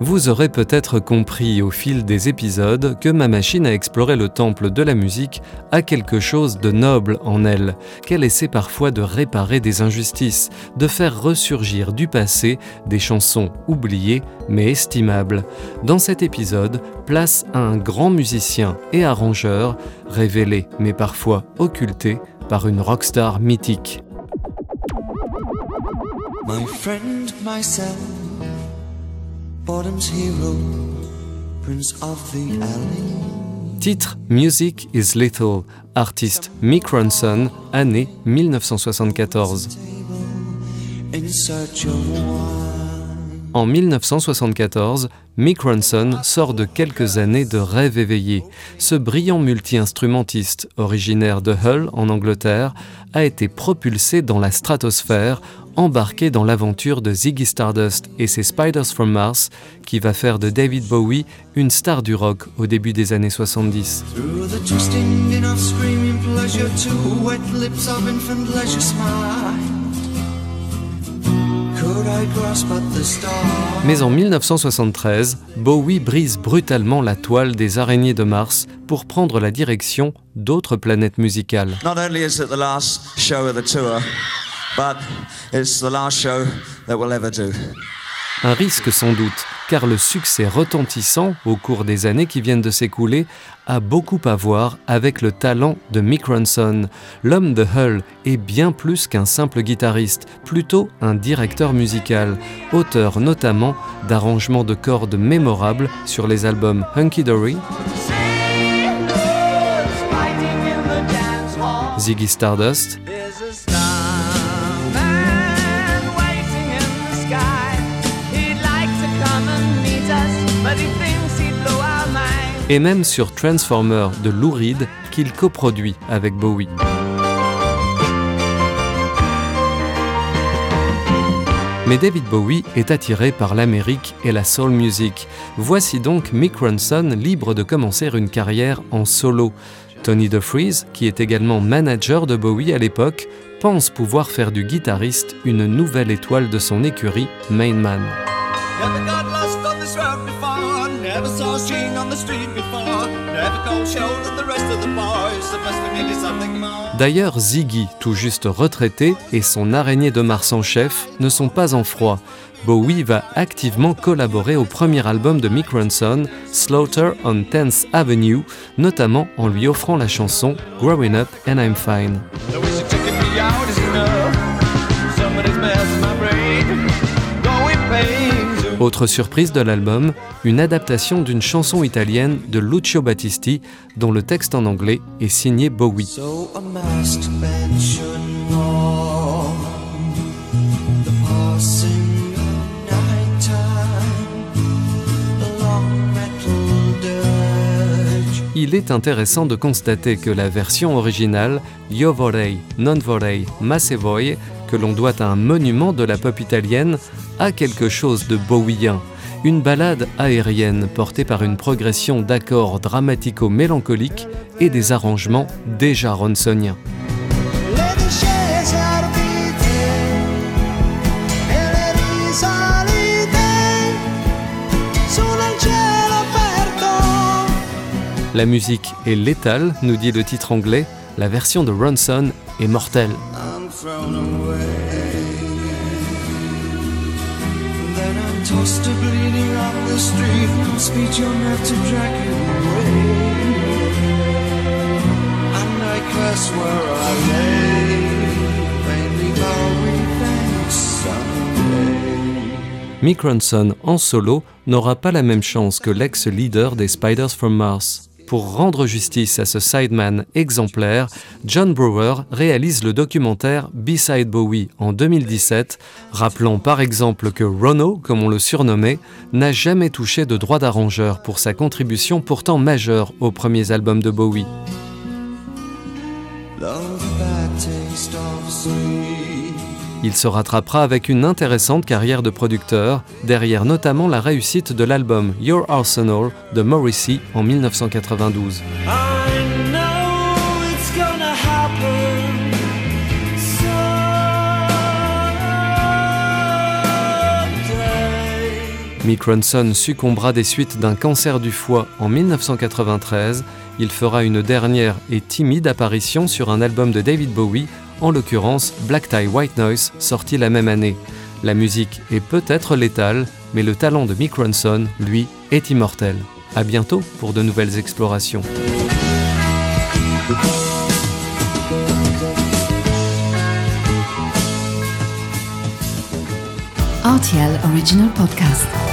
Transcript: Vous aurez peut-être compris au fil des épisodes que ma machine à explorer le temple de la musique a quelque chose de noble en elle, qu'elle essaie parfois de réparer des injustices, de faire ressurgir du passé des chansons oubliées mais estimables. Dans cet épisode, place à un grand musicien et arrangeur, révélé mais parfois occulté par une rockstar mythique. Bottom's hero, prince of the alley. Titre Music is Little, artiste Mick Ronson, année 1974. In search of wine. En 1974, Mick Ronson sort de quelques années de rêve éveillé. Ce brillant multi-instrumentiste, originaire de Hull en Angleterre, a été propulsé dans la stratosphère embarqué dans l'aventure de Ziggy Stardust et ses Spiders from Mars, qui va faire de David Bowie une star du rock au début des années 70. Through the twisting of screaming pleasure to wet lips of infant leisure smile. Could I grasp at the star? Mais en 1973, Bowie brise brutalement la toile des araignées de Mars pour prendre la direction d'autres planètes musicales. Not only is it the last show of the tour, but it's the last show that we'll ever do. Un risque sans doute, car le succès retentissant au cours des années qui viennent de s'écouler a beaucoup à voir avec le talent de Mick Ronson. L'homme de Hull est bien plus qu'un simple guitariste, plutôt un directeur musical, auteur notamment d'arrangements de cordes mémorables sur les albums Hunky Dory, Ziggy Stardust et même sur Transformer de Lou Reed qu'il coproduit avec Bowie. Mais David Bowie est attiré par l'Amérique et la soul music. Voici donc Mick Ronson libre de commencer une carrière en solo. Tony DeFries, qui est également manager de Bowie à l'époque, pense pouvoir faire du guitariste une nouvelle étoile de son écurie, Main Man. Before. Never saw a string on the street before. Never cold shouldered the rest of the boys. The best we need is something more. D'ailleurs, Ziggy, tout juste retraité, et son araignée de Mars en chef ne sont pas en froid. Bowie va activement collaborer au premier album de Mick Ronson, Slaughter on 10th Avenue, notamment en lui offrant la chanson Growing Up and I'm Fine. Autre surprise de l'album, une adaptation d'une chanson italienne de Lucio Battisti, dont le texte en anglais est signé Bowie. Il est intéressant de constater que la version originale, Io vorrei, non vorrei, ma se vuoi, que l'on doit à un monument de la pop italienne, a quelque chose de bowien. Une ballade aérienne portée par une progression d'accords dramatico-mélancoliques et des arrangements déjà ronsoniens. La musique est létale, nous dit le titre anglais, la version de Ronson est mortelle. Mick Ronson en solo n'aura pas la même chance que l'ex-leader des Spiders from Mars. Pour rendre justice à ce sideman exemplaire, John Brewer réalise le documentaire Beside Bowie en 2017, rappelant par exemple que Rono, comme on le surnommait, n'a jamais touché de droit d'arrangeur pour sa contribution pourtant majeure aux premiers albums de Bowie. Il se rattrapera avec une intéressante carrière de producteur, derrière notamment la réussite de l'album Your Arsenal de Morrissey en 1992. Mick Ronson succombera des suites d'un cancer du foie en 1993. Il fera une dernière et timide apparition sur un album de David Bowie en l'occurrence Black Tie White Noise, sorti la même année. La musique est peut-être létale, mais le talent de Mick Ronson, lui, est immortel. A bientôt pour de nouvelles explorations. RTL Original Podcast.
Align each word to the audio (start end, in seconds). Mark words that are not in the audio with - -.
Vous 0.00 0.28
aurez 0.28 0.48
peut-être 0.48 0.98
compris 0.98 1.62
au 1.62 1.70
fil 1.70 2.04
des 2.04 2.28
épisodes 2.28 2.98
que 2.98 3.08
ma 3.08 3.28
machine 3.28 3.64
à 3.64 3.72
explorer 3.72 4.16
le 4.16 4.28
temple 4.28 4.70
de 4.70 4.82
la 4.82 4.94
musique 4.94 5.40
a 5.70 5.82
quelque 5.82 6.18
chose 6.18 6.58
de 6.58 6.72
noble 6.72 7.18
en 7.22 7.44
elle, 7.44 7.76
qu'elle 8.04 8.24
essaie 8.24 8.48
parfois 8.48 8.90
de 8.90 9.02
réparer 9.02 9.60
des 9.60 9.82
injustices, 9.82 10.50
de 10.76 10.88
faire 10.88 11.22
ressurgir 11.22 11.92
du 11.92 12.08
passé 12.08 12.58
des 12.86 12.98
chansons 12.98 13.50
oubliées 13.68 14.22
mais 14.48 14.72
estimables. 14.72 15.44
Dans 15.84 16.00
cet 16.00 16.22
épisode, 16.22 16.80
place 17.06 17.46
à 17.54 17.60
un 17.60 17.76
grand 17.76 18.10
musicien 18.10 18.76
et 18.92 19.04
arrangeur, 19.04 19.76
révélé 20.08 20.66
mais 20.80 20.92
parfois 20.92 21.44
occulté 21.58 22.18
par 22.48 22.66
une 22.66 22.80
rockstar 22.80 23.38
mythique. 23.38 24.02
Bottom's 29.64 30.10
hero, 30.10 30.56
prince 31.62 31.94
of 32.02 32.18
the 32.32 32.60
alley. 32.62 33.80
Titre 33.80 34.18
Music 34.28 34.88
is 34.92 35.14
Little, 35.14 35.64
artiste 35.94 36.50
Mick 36.60 36.88
Ronson, 36.88 37.50
année 37.72 38.08
1974. 38.26 39.78
In 41.14 41.28
search 41.28 41.86
of 41.86 41.94
wine. 42.10 42.64
En 43.54 43.66
1974, 43.66 45.08
Mick 45.36 45.62
Ronson 45.62 46.18
sort 46.24 46.54
de 46.54 46.64
quelques 46.64 47.18
années 47.18 47.44
de 47.44 47.56
rêve 47.56 47.98
éveillé. 47.98 48.44
Ce 48.78 48.96
brillant 48.96 49.38
multi-instrumentiste, 49.38 50.68
originaire 50.76 51.40
de 51.40 51.52
Hull 51.64 51.88
en 51.92 52.08
Angleterre, 52.08 52.74
a 53.12 53.24
été 53.24 53.46
propulsé 53.46 54.22
dans 54.22 54.40
la 54.40 54.50
stratosphère 54.50 55.40
embarqué 55.76 56.30
dans 56.30 56.44
l'aventure 56.44 57.02
de 57.02 57.12
Ziggy 57.12 57.46
Stardust 57.46 58.10
et 58.18 58.26
ses 58.26 58.42
Spiders 58.42 58.86
from 58.86 59.10
Mars, 59.10 59.50
qui 59.86 59.98
va 59.98 60.12
faire 60.12 60.38
de 60.38 60.50
David 60.50 60.86
Bowie 60.86 61.26
une 61.54 61.70
star 61.70 62.02
du 62.02 62.14
rock 62.14 62.44
au 62.58 62.66
début 62.66 62.92
des 62.92 63.12
années 63.12 63.30
70. 63.30 64.04
Through 64.14 64.48
the 64.48 64.64
twisting 64.66 65.44
of 65.44 65.58
screaming 65.58 66.18
pleasure 66.20 66.68
to 66.84 67.24
wet 67.24 67.40
lips 67.52 67.88
of 67.88 68.06
infant 68.08 68.46
leisure 68.54 68.80
smile. 68.80 69.54
Could 71.78 72.06
I 72.06 72.26
grasp 72.34 72.66
at 72.70 72.80
the 72.98 73.02
star? 73.02 73.30
Mais 73.84 74.02
en 74.02 74.10
1973, 74.10 75.38
Bowie 75.56 76.00
brise 76.00 76.38
brutalement 76.38 77.02
la 77.02 77.14
toile 77.14 77.54
des 77.54 77.78
araignées 77.78 78.14
de 78.14 78.24
Mars 78.24 78.66
pour 78.86 79.04
prendre 79.04 79.40
la 79.40 79.50
direction 79.50 80.14
d'autres 80.34 80.76
planètes 80.76 81.18
musicales. 81.18 81.76
Not 81.84 81.98
only 81.98 82.20
is 82.20 82.40
it 82.40 82.48
the 82.48 82.56
last 82.56 83.18
show 83.18 83.46
of 83.46 83.54
the 83.54 83.64
tour, 83.64 84.00
but 84.76 84.96
it's 85.52 85.80
the 85.80 85.90
last 85.90 86.18
show 86.18 86.44
that 86.86 86.96
we'll 86.96 87.12
ever 87.12 87.30
do. 87.30 87.52
Un 88.42 88.52
risque 88.52 88.92
sans 88.92 89.12
doute, 89.12 89.46
car 89.70 89.86
le 89.86 89.96
succès 89.96 90.46
retentissant 90.46 91.34
au 91.46 91.56
cours 91.56 91.84
des 91.84 92.04
années 92.04 92.26
qui 92.26 92.42
viennent 92.42 92.60
de 92.60 92.70
s'écouler 92.70 93.26
a 93.66 93.80
beaucoup 93.80 94.20
à 94.26 94.36
voir 94.36 94.76
avec 94.86 95.22
le 95.22 95.32
talent 95.32 95.76
de 95.92 96.00
Mick 96.02 96.26
Ronson. 96.26 96.88
L'homme 97.22 97.54
de 97.54 97.64
Hull 97.64 98.02
est 98.26 98.36
bien 98.36 98.72
plus 98.72 99.06
qu'un 99.06 99.24
simple 99.24 99.62
guitariste, 99.62 100.26
plutôt 100.44 100.90
un 101.00 101.14
directeur 101.14 101.72
musical, 101.72 102.36
auteur 102.72 103.20
notamment 103.20 103.74
d'arrangements 104.08 104.64
de 104.64 104.74
cordes 104.74 105.16
mémorables 105.16 105.88
sur 106.04 106.26
les 106.26 106.44
albums 106.44 106.84
Hunky 106.96 107.24
Dory, 107.24 107.56
Ziggy 111.98 112.28
Stardust 112.28 112.98
et 122.68 122.78
même 122.78 123.04
sur 123.04 123.32
Transformer 123.32 124.08
de 124.22 124.30
Lou 124.30 124.50
Reed 124.50 124.88
qu'il 125.10 125.32
coproduit 125.32 125.94
avec 126.08 126.34
Bowie. 126.34 126.68
Mais 131.86 131.98
David 131.98 132.24
Bowie 132.24 132.64
est 132.76 132.90
attiré 132.90 133.30
par 133.30 133.54
l'Amérique 133.54 134.14
et 134.24 134.32
la 134.32 134.42
soul 134.42 134.70
music. 134.70 135.28
Voici 135.58 136.00
donc 136.00 136.32
Mick 136.32 136.56
Ronson 136.56 137.10
libre 137.14 137.52
de 137.52 137.62
commencer 137.62 138.08
une 138.14 138.30
carrière 138.30 138.80
en 138.90 139.04
solo. 139.04 139.52
Tony 140.02 140.28
DeFries, 140.28 140.84
qui 140.94 141.06
est 141.06 141.20
également 141.20 141.60
manager 141.60 142.26
de 142.26 142.36
Bowie 142.36 142.72
à 142.72 142.78
l'époque, 142.78 143.28
pense 143.60 143.90
pouvoir 143.90 144.30
faire 144.30 144.50
du 144.50 144.64
guitariste 144.64 145.36
une 145.44 145.66
nouvelle 145.66 146.10
étoile 146.10 146.48
de 146.48 146.58
son 146.58 146.84
écurie, 146.84 147.28
Main 147.50 147.74
Man. 147.74 148.02
Before. 150.84 151.02
Never 151.02 151.28
saw 151.28 151.54
a 151.54 151.58
string 151.58 151.96
on 151.96 152.10
the 152.10 152.16
street 152.16 152.48
before. 152.54 153.08
Never 153.32 153.58
cold 153.64 153.86
shouldered 153.86 154.36
the 154.36 154.44
rest 154.44 154.64
of 154.72 154.80
the 154.80 154.88
boys. 154.88 155.50
The 155.50 155.58
best 155.58 155.78
we 155.82 156.02
need 156.02 156.10
is 156.10 156.20
something 156.20 156.58
more. 156.58 156.96
D'ailleurs, 156.98 157.38
Ziggy, 157.38 157.88
tout 158.00 158.14
juste 158.14 158.46
retraité, 158.46 159.14
et 159.32 159.42
son 159.42 159.72
araignée 159.72 160.10
de 160.10 160.20
Mars 160.20 160.52
en 160.52 160.62
chef 160.62 161.08
ne 161.20 161.28
sont 161.28 161.48
pas 161.48 161.74
en 161.74 161.84
froid. 161.84 162.18
Bowie 162.66 163.02
va 163.02 163.24
activement 163.34 163.92
collaborer 163.92 164.56
au 164.56 164.64
premier 164.64 165.06
album 165.06 165.40
de 165.40 165.48
Mick 165.48 165.68
Ronson, 165.70 166.22
Slaughter 166.50 167.10
on 167.24 167.34
10th 167.34 167.86
Avenue, 167.92 168.42
notamment 168.78 169.28
en 169.36 169.48
lui 169.48 169.68
offrant 169.68 169.96
la 169.96 170.08
chanson 170.08 170.56
Growing 170.78 171.14
Up 171.14 171.28
and 171.46 171.58
I'm 171.58 171.74
Fine. 171.74 172.20
Autre 178.80 179.06
surprise 179.06 179.52
de 179.52 179.60
l'album, 179.60 180.12
une 180.44 180.60
adaptation 180.60 181.22
d'une 181.22 181.42
chanson 181.42 181.84
italienne 181.84 182.38
de 182.48 182.58
Lucio 182.58 183.02
Battisti, 183.02 183.60
dont 183.96 184.12
le 184.12 184.22
texte 184.22 184.54
en 184.54 184.66
anglais 184.66 185.00
est 185.20 185.28
signé 185.28 185.70
Bowie. 185.70 186.18
Il 198.66 198.74
est 198.74 198.90
intéressant 198.90 199.44
de 199.44 199.56
constater 199.56 200.16
que 200.16 200.30
la 200.30 200.48
version 200.48 200.96
originale, 200.96 201.60
Io 201.90 202.14
vorrei, 202.14 202.56
non 202.78 202.98
vorrei, 202.98 203.44
ma 203.60 203.78
se 203.78 203.94
vuoi, 203.94 204.38
que 204.68 204.76
l'on 204.76 204.94
doit 204.94 205.20
à 205.20 205.26
un 205.26 205.36
monument 205.36 205.92
de 205.92 206.02
la 206.02 206.16
pop 206.16 206.40
italienne, 206.40 206.96
a 207.38 207.52
quelque 207.52 207.90
chose 207.90 208.26
de 208.26 208.38
bowien. 208.38 209.02
Une 209.44 209.60
ballade 209.60 210.08
aérienne 210.16 210.88
portée 210.88 211.26
par 211.26 211.42
une 211.42 211.58
progression 211.58 212.22
d'accords 212.22 212.80
dramatico-mélancoliques 212.80 214.28
et 214.60 214.70
des 214.70 214.92
arrangements 214.92 215.46
déjà 215.78 216.14
ronsoniens. 216.14 216.78
La 228.34 228.46
musique 228.46 228.92
est 229.06 229.14
létale, 229.14 229.74
nous 229.82 229.96
dit 229.96 230.10
le 230.10 230.24
titre 230.24 230.50
anglais, 230.50 230.86
la 231.18 231.28
version 231.28 231.62
de 231.62 231.70
Ronson 231.70 232.32
est 232.58 232.66
mortelle. 232.66 233.12
Mick 253.00 253.20
Ronson 253.20 253.76
en 253.84 253.98
solo 253.98 254.42
n'aura 254.66 254.96
pas 254.96 255.12
la 255.12 255.22
même 255.22 255.42
chance 255.42 255.78
que 255.78 255.90
l'ex-leader 255.90 256.74
des 256.74 256.88
Spiders 256.88 257.30
from 257.30 257.54
Mars. 257.54 258.10
Pour 258.26 258.54
rendre 258.56 258.86
justice 258.86 259.38
à 259.38 259.44
ce 259.44 259.60
sideman 259.60 260.24
exemplaire, 260.34 261.08
John 261.44 261.74
Brewer 261.74 262.14
réalise 262.30 262.82
le 262.82 262.92
documentaire 262.92 263.68
Beside 263.74 264.30
Bowie 264.30 264.68
en 264.78 264.92
2017, 264.92 265.78
rappelant 266.10 266.58
par 266.58 266.80
exemple 266.80 267.32
que 267.32 267.44
Rono, 267.44 267.96
comme 268.02 268.22
on 268.22 268.28
le 268.28 268.38
surnommait, 268.38 268.98
n'a 269.32 269.52
jamais 269.52 269.90
touché 269.90 270.24
de 270.24 270.36
droit 270.36 270.58
d'arrangeur 270.58 271.22
pour 271.22 271.38
sa 271.38 271.52
contribution 271.52 272.20
pourtant 272.20 272.56
majeure 272.56 273.12
aux 273.20 273.30
premiers 273.30 273.72
albums 273.72 274.02
de 274.02 274.10
Bowie. 274.10 274.46
Il 280.06 280.14
se 280.14 280.28
rattrapera 280.28 280.82
avec 280.82 281.08
une 281.08 281.24
intéressante 281.24 281.86
carrière 281.86 282.22
de 282.22 282.28
producteur, 282.28 283.02
derrière 283.22 283.64
notamment 283.64 284.06
la 284.06 284.20
réussite 284.20 284.70
de 284.70 284.84
l'album 284.84 285.32
Your 285.40 285.64
Arsenal 285.70 286.30
de 286.54 286.60
Morrissey 286.60 287.20
en 287.32 287.42
1992. 287.42 288.62
Mick 299.06 299.22
Ronson 299.22 299.72
succombera 299.72 300.34
des 300.34 300.44
suites 300.44 300.78
d'un 300.78 300.96
cancer 300.96 301.40
du 301.40 301.50
foie 301.50 301.86
en 301.98 302.10
1993. 302.10 303.42
Il 303.78 303.90
fera 303.90 304.22
une 304.22 304.42
dernière 304.42 304.96
et 305.10 305.22
timide 305.22 305.66
apparition 305.66 306.26
sur 306.26 306.50
un 306.50 306.60
album 306.60 306.92
de 306.92 307.00
David 307.00 307.32
Bowie 307.32 307.66
en 308.00 308.10
l'occurrence 308.10 308.72
Black 308.82 309.08
Tie 309.08 309.26
White 309.26 309.56
Noise, 309.56 309.92
sorti 309.98 310.38
la 310.38 310.50
même 310.50 310.68
année. 310.68 310.96
La 311.42 311.54
musique 311.54 312.00
est 312.10 312.20
peut-être 312.20 312.76
létale, 312.76 313.26
mais 313.52 313.62
le 313.62 313.74
talent 313.74 314.06
de 314.06 314.14
Mick 314.14 314.34
Ronson, 314.34 314.86
lui, 314.98 315.26
est 315.50 315.70
immortel. 315.70 316.16
A 316.56 316.64
bientôt 316.64 317.02
pour 317.18 317.32
de 317.32 317.42
nouvelles 317.42 317.78
explorations. 317.78 318.42
RTL 327.04 327.60
Original 327.70 328.08
Podcast. 328.14 328.83